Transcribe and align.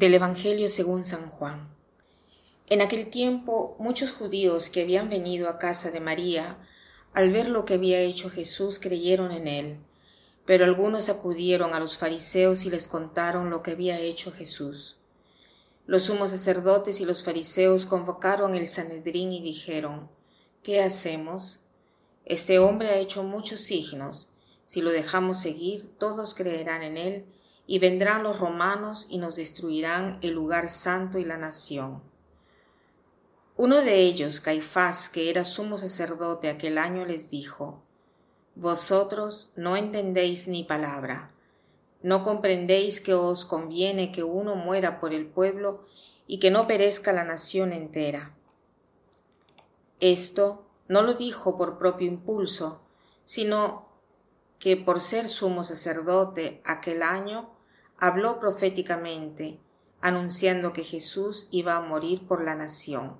Del 0.00 0.14
Evangelio 0.14 0.70
según 0.70 1.04
San 1.04 1.28
Juan. 1.28 1.68
En 2.70 2.80
aquel 2.80 3.10
tiempo 3.10 3.76
muchos 3.78 4.10
judíos 4.10 4.70
que 4.70 4.80
habían 4.80 5.10
venido 5.10 5.46
a 5.46 5.58
casa 5.58 5.90
de 5.90 6.00
María, 6.00 6.56
al 7.12 7.30
ver 7.30 7.50
lo 7.50 7.66
que 7.66 7.74
había 7.74 8.00
hecho 8.00 8.30
Jesús, 8.30 8.78
creyeron 8.78 9.30
en 9.30 9.46
él. 9.46 9.78
Pero 10.46 10.64
algunos 10.64 11.10
acudieron 11.10 11.74
a 11.74 11.80
los 11.80 11.98
fariseos 11.98 12.64
y 12.64 12.70
les 12.70 12.88
contaron 12.88 13.50
lo 13.50 13.62
que 13.62 13.72
había 13.72 14.00
hecho 14.00 14.32
Jesús. 14.32 14.96
Los 15.84 16.04
sumos 16.04 16.30
sacerdotes 16.30 17.02
y 17.02 17.04
los 17.04 17.22
fariseos 17.22 17.84
convocaron 17.84 18.54
el 18.54 18.68
Sanedrín 18.68 19.32
y 19.32 19.42
dijeron, 19.42 20.08
¿Qué 20.62 20.80
hacemos? 20.80 21.66
Este 22.24 22.58
hombre 22.58 22.88
ha 22.88 22.96
hecho 22.96 23.22
muchos 23.22 23.60
signos. 23.60 24.32
Si 24.64 24.80
lo 24.80 24.92
dejamos 24.92 25.40
seguir, 25.40 25.90
todos 25.98 26.34
creerán 26.34 26.82
en 26.84 26.96
él 26.96 27.26
y 27.70 27.78
vendrán 27.78 28.24
los 28.24 28.40
romanos 28.40 29.06
y 29.10 29.18
nos 29.18 29.36
destruirán 29.36 30.18
el 30.22 30.34
lugar 30.34 30.70
santo 30.70 31.20
y 31.20 31.24
la 31.24 31.38
nación. 31.38 32.02
Uno 33.56 33.76
de 33.76 34.00
ellos, 34.00 34.40
Caifás, 34.40 35.08
que 35.08 35.30
era 35.30 35.44
sumo 35.44 35.78
sacerdote 35.78 36.48
aquel 36.48 36.78
año, 36.78 37.04
les 37.04 37.30
dijo, 37.30 37.80
Vosotros 38.56 39.52
no 39.54 39.76
entendéis 39.76 40.48
ni 40.48 40.64
palabra, 40.64 41.30
no 42.02 42.24
comprendéis 42.24 43.00
que 43.00 43.14
os 43.14 43.44
conviene 43.44 44.10
que 44.10 44.24
uno 44.24 44.56
muera 44.56 44.98
por 44.98 45.14
el 45.14 45.28
pueblo 45.28 45.86
y 46.26 46.40
que 46.40 46.50
no 46.50 46.66
perezca 46.66 47.12
la 47.12 47.22
nación 47.22 47.72
entera. 47.72 48.34
Esto 50.00 50.66
no 50.88 51.02
lo 51.02 51.14
dijo 51.14 51.56
por 51.56 51.78
propio 51.78 52.08
impulso, 52.08 52.82
sino 53.22 53.86
que 54.58 54.76
por 54.76 55.00
ser 55.00 55.28
sumo 55.28 55.62
sacerdote 55.62 56.60
aquel 56.64 57.04
año 57.04 57.59
habló 58.00 58.40
proféticamente, 58.40 59.60
anunciando 60.00 60.72
que 60.72 60.84
Jesús 60.84 61.48
iba 61.50 61.76
a 61.76 61.82
morir 61.82 62.26
por 62.26 62.42
la 62.42 62.54
nación, 62.54 63.18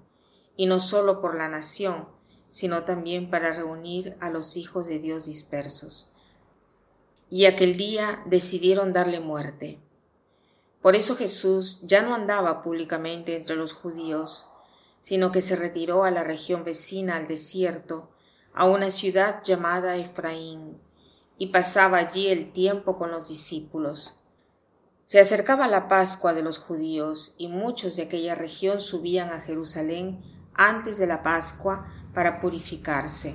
y 0.57 0.67
no 0.67 0.81
solo 0.81 1.21
por 1.21 1.37
la 1.37 1.49
nación, 1.49 2.09
sino 2.49 2.85
también 2.85 3.31
para 3.31 3.53
reunir 3.53 4.17
a 4.21 4.31
los 4.31 4.57
hijos 4.57 4.87
de 4.87 4.99
Dios 4.99 5.27
dispersos. 5.27 6.11
Y 7.29 7.45
aquel 7.45 7.77
día 7.77 8.23
decidieron 8.27 8.93
darle 8.93 9.21
muerte. 9.21 9.79
Por 10.83 10.97
eso 10.97 11.15
Jesús 11.15 11.81
ya 11.83 12.03
no 12.03 12.15
andaba 12.15 12.63
públicamente 12.63 13.37
entre 13.37 13.57
los 13.57 13.75
judíos, 13.75 14.49
sino 15.01 15.31
que 15.31 15.43
se 15.43 15.57
retiró 15.57 16.05
a 16.05 16.11
la 16.11 16.25
región 16.25 16.65
vecina 16.65 17.17
al 17.17 17.29
desierto, 17.29 18.11
a 18.55 18.67
una 18.67 18.91
ciudad 18.91 19.43
llamada 19.45 19.97
Efraín, 19.97 20.81
y 21.39 21.49
pasaba 21.49 21.99
allí 21.99 22.29
el 22.29 22.53
tiempo 22.53 22.97
con 22.97 23.11
los 23.11 23.29
discípulos. 23.29 24.20
Se 25.11 25.19
acercaba 25.19 25.67
la 25.67 25.89
Pascua 25.89 26.35
de 26.35 26.43
los 26.45 26.59
judíos 26.59 27.35
y 27.37 27.49
muchos 27.49 27.97
de 27.97 28.03
aquella 28.03 28.37
región 28.37 28.81
subían 28.81 29.31
a 29.31 29.41
Jerusalén 29.41 30.23
antes 30.55 30.99
de 30.99 31.09
la 31.09 31.25
Pascua 31.25 31.93
para 32.15 32.39
purificarse. 32.39 33.35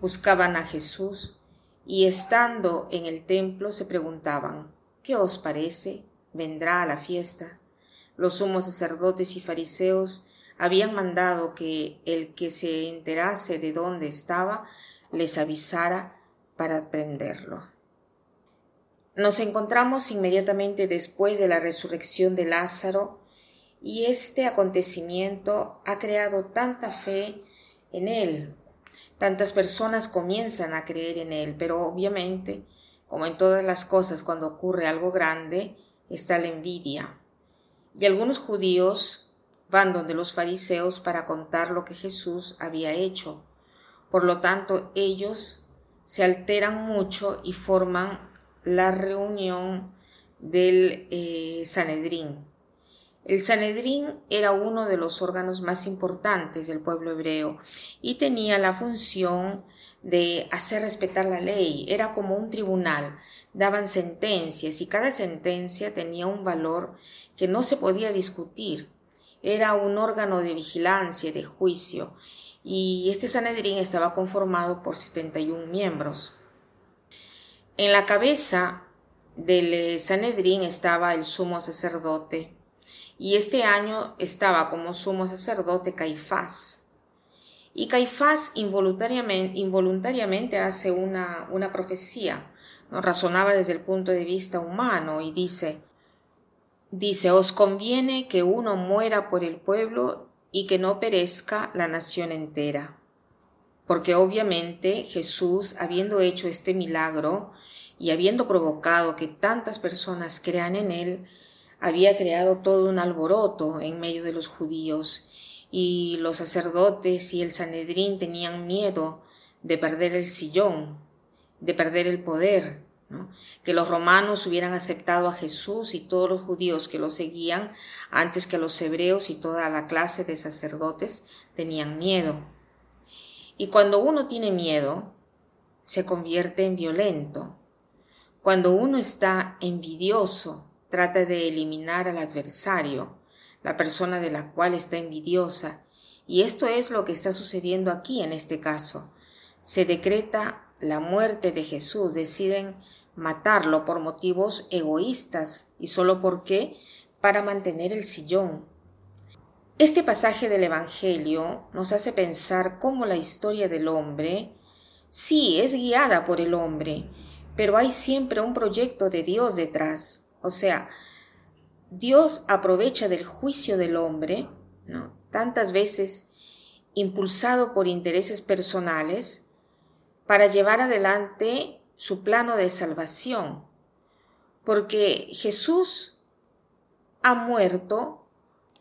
Buscaban 0.00 0.56
a 0.56 0.62
Jesús 0.62 1.38
y 1.84 2.06
estando 2.06 2.88
en 2.90 3.04
el 3.04 3.24
templo 3.24 3.72
se 3.72 3.84
preguntaban, 3.84 4.74
¿qué 5.02 5.14
os 5.14 5.36
parece? 5.36 6.06
¿Vendrá 6.32 6.80
a 6.80 6.86
la 6.86 6.96
fiesta? 6.96 7.60
Los 8.16 8.36
sumos 8.36 8.64
sacerdotes 8.64 9.36
y 9.36 9.42
fariseos 9.42 10.30
habían 10.56 10.94
mandado 10.94 11.54
que 11.54 12.00
el 12.06 12.34
que 12.34 12.50
se 12.50 12.88
enterase 12.88 13.58
de 13.58 13.72
dónde 13.72 14.08
estaba 14.08 14.66
les 15.12 15.36
avisara 15.36 16.18
para 16.56 16.90
prenderlo. 16.90 17.71
Nos 19.14 19.40
encontramos 19.40 20.10
inmediatamente 20.10 20.88
después 20.88 21.38
de 21.38 21.46
la 21.46 21.60
resurrección 21.60 22.34
de 22.34 22.46
Lázaro 22.46 23.20
y 23.82 24.06
este 24.06 24.46
acontecimiento 24.46 25.82
ha 25.84 25.98
creado 25.98 26.46
tanta 26.46 26.90
fe 26.90 27.44
en 27.92 28.08
él. 28.08 28.56
Tantas 29.18 29.52
personas 29.52 30.08
comienzan 30.08 30.72
a 30.72 30.86
creer 30.86 31.18
en 31.18 31.34
él, 31.34 31.56
pero 31.58 31.86
obviamente, 31.86 32.66
como 33.06 33.26
en 33.26 33.36
todas 33.36 33.62
las 33.62 33.84
cosas 33.84 34.22
cuando 34.22 34.46
ocurre 34.46 34.86
algo 34.86 35.12
grande, 35.12 35.76
está 36.08 36.38
la 36.38 36.46
envidia. 36.46 37.20
Y 37.94 38.06
algunos 38.06 38.38
judíos 38.38 39.30
van 39.68 39.92
donde 39.92 40.14
los 40.14 40.32
fariseos 40.32 41.00
para 41.00 41.26
contar 41.26 41.70
lo 41.70 41.84
que 41.84 41.94
Jesús 41.94 42.56
había 42.60 42.92
hecho. 42.92 43.44
Por 44.10 44.24
lo 44.24 44.40
tanto, 44.40 44.90
ellos 44.94 45.66
se 46.06 46.24
alteran 46.24 46.86
mucho 46.86 47.42
y 47.44 47.52
forman 47.52 48.31
la 48.64 48.92
reunión 48.92 49.92
del 50.38 51.06
eh, 51.10 51.62
Sanedrín. 51.66 52.44
El 53.24 53.40
Sanedrín 53.40 54.18
era 54.30 54.50
uno 54.50 54.86
de 54.86 54.96
los 54.96 55.22
órganos 55.22 55.60
más 55.60 55.86
importantes 55.86 56.66
del 56.66 56.80
pueblo 56.80 57.12
hebreo 57.12 57.58
y 58.00 58.14
tenía 58.14 58.58
la 58.58 58.72
función 58.72 59.64
de 60.02 60.48
hacer 60.50 60.82
respetar 60.82 61.26
la 61.26 61.40
ley. 61.40 61.86
Era 61.88 62.12
como 62.12 62.34
un 62.34 62.50
tribunal. 62.50 63.16
Daban 63.52 63.86
sentencias 63.86 64.80
y 64.80 64.86
cada 64.86 65.12
sentencia 65.12 65.94
tenía 65.94 66.26
un 66.26 66.42
valor 66.42 66.96
que 67.36 67.46
no 67.46 67.62
se 67.62 67.76
podía 67.76 68.12
discutir. 68.12 68.90
Era 69.42 69.74
un 69.74 69.98
órgano 69.98 70.40
de 70.40 70.54
vigilancia, 70.54 71.32
de 71.32 71.44
juicio, 71.44 72.14
y 72.64 73.10
este 73.10 73.26
Sanedrín 73.26 73.78
estaba 73.78 74.12
conformado 74.12 74.82
por 74.82 74.96
71 74.96 75.66
miembros. 75.66 76.34
En 77.78 77.90
la 77.90 78.04
cabeza 78.04 78.82
del 79.34 79.98
Sanedrín 79.98 80.62
estaba 80.62 81.14
el 81.14 81.24
sumo 81.24 81.62
sacerdote, 81.62 82.54
y 83.18 83.36
este 83.36 83.62
año 83.62 84.14
estaba 84.18 84.68
como 84.68 84.92
sumo 84.92 85.26
sacerdote 85.26 85.94
Caifás. 85.94 86.82
Y 87.72 87.88
Caifás 87.88 88.52
involuntariamente, 88.56 89.58
involuntariamente 89.58 90.58
hace 90.58 90.90
una, 90.90 91.48
una 91.50 91.72
profecía, 91.72 92.52
razonaba 92.90 93.54
desde 93.54 93.72
el 93.72 93.80
punto 93.80 94.12
de 94.12 94.26
vista 94.26 94.60
humano 94.60 95.22
y 95.22 95.32
dice, 95.32 95.80
dice, 96.90 97.30
os 97.30 97.52
conviene 97.52 98.28
que 98.28 98.42
uno 98.42 98.76
muera 98.76 99.30
por 99.30 99.44
el 99.44 99.56
pueblo 99.56 100.28
y 100.50 100.66
que 100.66 100.78
no 100.78 101.00
perezca 101.00 101.70
la 101.72 101.88
nación 101.88 102.32
entera 102.32 102.98
porque 103.86 104.14
obviamente 104.14 105.04
Jesús, 105.04 105.74
habiendo 105.78 106.20
hecho 106.20 106.48
este 106.48 106.74
milagro 106.74 107.52
y 107.98 108.10
habiendo 108.10 108.48
provocado 108.48 109.16
que 109.16 109.28
tantas 109.28 109.78
personas 109.78 110.40
crean 110.42 110.76
en 110.76 110.92
él, 110.92 111.26
había 111.80 112.16
creado 112.16 112.58
todo 112.58 112.88
un 112.88 112.98
alboroto 112.98 113.80
en 113.80 114.00
medio 114.00 114.22
de 114.22 114.32
los 114.32 114.46
judíos, 114.46 115.28
y 115.72 116.18
los 116.20 116.36
sacerdotes 116.36 117.32
y 117.32 117.42
el 117.42 117.50
Sanedrín 117.50 118.18
tenían 118.18 118.66
miedo 118.66 119.22
de 119.62 119.78
perder 119.78 120.14
el 120.14 120.26
sillón, 120.26 120.98
de 121.60 121.72
perder 121.74 122.06
el 122.06 122.22
poder, 122.22 122.82
que 123.64 123.74
los 123.74 123.88
romanos 123.88 124.46
hubieran 124.46 124.74
aceptado 124.74 125.28
a 125.28 125.32
Jesús 125.32 125.94
y 125.94 126.00
todos 126.00 126.28
los 126.28 126.42
judíos 126.42 126.88
que 126.88 126.98
lo 126.98 127.10
seguían 127.10 127.72
antes 128.10 128.46
que 128.46 128.58
los 128.58 128.80
hebreos 128.80 129.30
y 129.30 129.34
toda 129.34 129.68
la 129.70 129.86
clase 129.86 130.24
de 130.24 130.36
sacerdotes 130.36 131.24
tenían 131.54 131.98
miedo. 131.98 132.51
Y 133.56 133.68
cuando 133.68 133.98
uno 133.98 134.26
tiene 134.26 134.50
miedo, 134.50 135.12
se 135.84 136.04
convierte 136.04 136.64
en 136.64 136.76
violento. 136.76 137.56
Cuando 138.42 138.72
uno 138.72 138.98
está 138.98 139.56
envidioso, 139.60 140.66
trata 140.88 141.24
de 141.24 141.48
eliminar 141.48 142.08
al 142.08 142.18
adversario, 142.18 143.16
la 143.62 143.76
persona 143.76 144.20
de 144.20 144.30
la 144.30 144.52
cual 144.52 144.74
está 144.74 144.96
envidiosa. 144.96 145.84
Y 146.26 146.42
esto 146.42 146.66
es 146.66 146.90
lo 146.90 147.04
que 147.04 147.12
está 147.12 147.32
sucediendo 147.32 147.90
aquí 147.90 148.22
en 148.22 148.32
este 148.32 148.60
caso. 148.60 149.12
Se 149.62 149.84
decreta 149.84 150.66
la 150.80 150.98
muerte 150.98 151.52
de 151.52 151.62
Jesús, 151.62 152.14
deciden 152.14 152.76
matarlo 153.14 153.84
por 153.84 154.00
motivos 154.00 154.66
egoístas 154.70 155.68
y 155.78 155.88
solo 155.88 156.20
porque 156.20 156.76
para 157.20 157.42
mantener 157.42 157.92
el 157.92 158.04
sillón, 158.04 158.66
este 159.78 160.02
pasaje 160.02 160.48
del 160.48 160.64
Evangelio 160.64 161.68
nos 161.72 161.92
hace 161.92 162.12
pensar 162.12 162.78
cómo 162.78 163.06
la 163.06 163.16
historia 163.16 163.68
del 163.68 163.88
hombre, 163.88 164.52
sí, 165.08 165.60
es 165.60 165.74
guiada 165.74 166.24
por 166.24 166.40
el 166.40 166.54
hombre, 166.54 167.10
pero 167.56 167.76
hay 167.76 167.90
siempre 167.90 168.40
un 168.40 168.54
proyecto 168.54 169.10
de 169.10 169.22
Dios 169.22 169.56
detrás. 169.56 170.26
O 170.40 170.50
sea, 170.50 170.88
Dios 171.90 172.44
aprovecha 172.48 173.08
del 173.08 173.24
juicio 173.24 173.76
del 173.76 173.96
hombre, 173.96 174.48
¿no? 174.86 175.12
tantas 175.30 175.72
veces 175.72 176.28
impulsado 176.94 177.74
por 177.74 177.88
intereses 177.88 178.40
personales, 178.40 179.46
para 180.26 180.46
llevar 180.46 180.80
adelante 180.80 181.80
su 181.96 182.22
plano 182.22 182.56
de 182.56 182.70
salvación. 182.70 183.64
Porque 184.64 185.26
Jesús 185.30 186.20
ha 187.22 187.34
muerto 187.34 188.21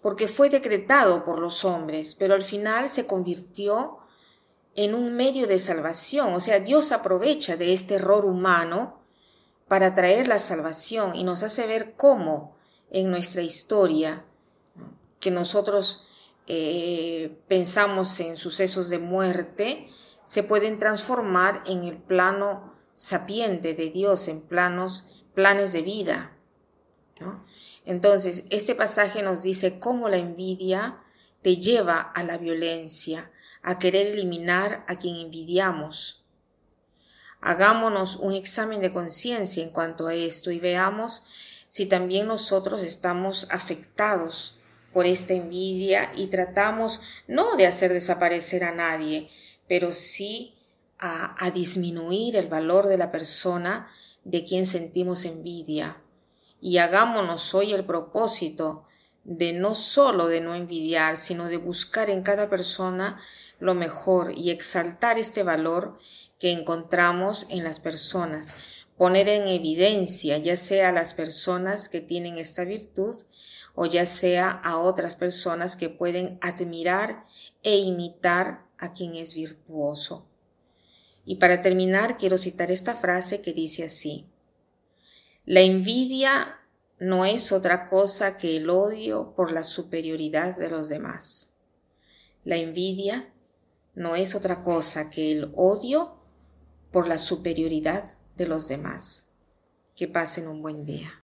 porque 0.02 0.28
fue 0.28 0.50
decretado 0.50 1.24
por 1.24 1.40
los 1.40 1.64
hombres, 1.64 2.16
pero 2.16 2.34
al 2.34 2.44
final 2.44 2.90
se 2.90 3.06
convirtió 3.06 4.00
en 4.76 4.96
un 4.96 5.14
medio 5.14 5.48
de 5.48 5.60
salvación. 5.60 6.34
O 6.34 6.40
sea, 6.40 6.60
Dios 6.60 6.92
aprovecha 6.92 7.58
de 7.58 7.74
este 7.74 7.96
error 7.96 8.26
humano 8.26 9.02
para 9.68 9.96
traer 9.96 10.28
la 10.28 10.40
salvación 10.40 11.16
y 11.16 11.24
nos 11.24 11.44
hace 11.44 11.68
ver 11.68 11.94
cómo 11.96 12.56
en 12.90 13.10
nuestra 13.10 13.42
historia, 13.42 14.26
que 15.20 15.32
nosotros 15.32 16.08
eh, 16.48 17.40
pensamos 17.48 18.20
en 18.20 18.36
sucesos 18.36 18.90
de 18.90 19.00
muerte, 19.00 19.88
se 20.24 20.44
pueden 20.44 20.80
transformar 20.80 21.64
en 21.66 21.84
el 21.84 21.98
plano 21.98 22.74
sapiente 22.94 23.74
de 23.74 23.90
Dios, 23.90 24.28
en 24.28 24.42
planos, 24.42 25.24
planes 25.34 25.74
de 25.74 25.82
vida. 25.84 26.38
Entonces, 27.86 28.46
este 28.50 28.76
pasaje 28.76 29.24
nos 29.24 29.44
dice 29.44 29.80
cómo 29.80 30.10
la 30.10 30.18
envidia 30.18 31.00
te 31.42 31.58
lleva 31.58 32.00
a 32.00 32.24
la 32.24 32.38
violencia, 32.38 33.32
a 33.64 33.80
querer 33.80 34.08
eliminar 34.08 34.86
a 34.88 34.98
quien 34.98 35.16
envidiamos. 35.16 36.24
Hagámonos 37.42 38.18
un 38.18 38.34
examen 38.34 38.82
de 38.82 38.94
conciencia 38.94 39.64
en 39.64 39.72
cuanto 39.72 40.08
a 40.08 40.14
esto 40.14 40.52
y 40.52 40.60
veamos 40.60 41.24
si 41.68 41.86
también 41.86 42.28
nosotros 42.28 42.84
estamos 42.84 43.48
afectados 43.50 44.60
por 44.94 45.06
esta 45.06 45.34
envidia 45.34 46.12
y 46.16 46.28
tratamos 46.28 47.00
no 47.28 47.56
de 47.56 47.66
hacer 47.66 47.94
desaparecer 47.94 48.64
a 48.64 48.76
nadie, 48.76 49.30
pero 49.68 49.94
sí 49.94 50.56
a, 51.00 51.50
disminuir 51.52 52.36
el 52.36 52.48
valor 52.48 52.88
de 52.88 52.98
la 52.98 53.12
persona 53.12 53.90
de 54.24 54.44
quien 54.44 54.68
sentimos 54.68 55.26
envidia. 55.26 55.98
Y 56.62 56.78
hagámonos 56.78 57.54
hoy 57.56 57.74
el 57.74 57.84
propósito 57.84 58.86
de 59.24 59.52
no 59.54 59.76
solo 59.76 60.28
de 60.28 60.42
no 60.42 60.56
envidiar, 60.56 61.18
sino 61.18 61.48
de 61.48 61.58
buscar 61.58 62.10
en 62.10 62.22
cada 62.22 62.50
persona 62.50 63.20
lo 63.60 63.76
mejor 63.76 64.34
y 64.38 64.52
exaltar 64.52 65.20
este 65.20 65.44
valor 65.44 65.98
que 66.40 66.52
encontramos 66.52 67.46
en 67.50 67.64
las 67.64 67.80
personas, 67.80 68.54
poner 68.98 69.30
en 69.30 69.48
evidencia 69.48 70.38
ya 70.38 70.56
sea 70.56 70.90
a 70.90 70.92
las 70.92 71.14
personas 71.14 71.90
que 71.90 72.02
tienen 72.02 72.38
esta 72.38 72.64
virtud 72.64 73.16
o 73.76 73.86
ya 73.86 74.06
sea 74.06 74.50
a 74.50 74.78
otras 74.78 75.16
personas 75.16 75.76
que 75.76 75.90
pueden 75.90 76.40
admirar 76.42 77.26
e 77.64 77.78
imitar 77.78 78.66
a 78.78 78.94
quien 78.94 79.16
es 79.16 79.34
virtuoso. 79.36 80.28
Y 81.26 81.36
para 81.36 81.62
terminar 81.62 82.18
quiero 82.18 82.38
citar 82.38 82.72
esta 82.72 82.96
frase 82.96 83.42
que 83.42 83.54
dice 83.54 83.84
así, 83.84 84.31
la 85.46 85.62
envidia 85.62 86.60
no 87.00 87.26
es 87.26 87.52
otra 87.52 87.86
cosa 87.86 88.38
que 88.38 88.58
el 88.58 88.70
odio 88.70 89.34
por 89.36 89.52
la 89.52 89.64
superioridad 89.64 90.56
de 90.56 90.70
los 90.70 90.88
demás. 90.88 91.56
La 92.44 92.58
envidia 92.58 93.34
no 93.96 94.16
es 94.16 94.36
otra 94.36 94.62
cosa 94.62 95.10
que 95.10 95.32
el 95.32 95.52
odio 95.56 96.20
por 96.92 97.08
la 97.08 97.18
superioridad 97.18 98.18
de 98.38 98.46
los 98.46 98.68
demás. 98.68 99.30
Que 99.96 100.08
pasen 100.08 100.48
un 100.48 100.62
buen 100.62 100.86
día. 100.86 101.24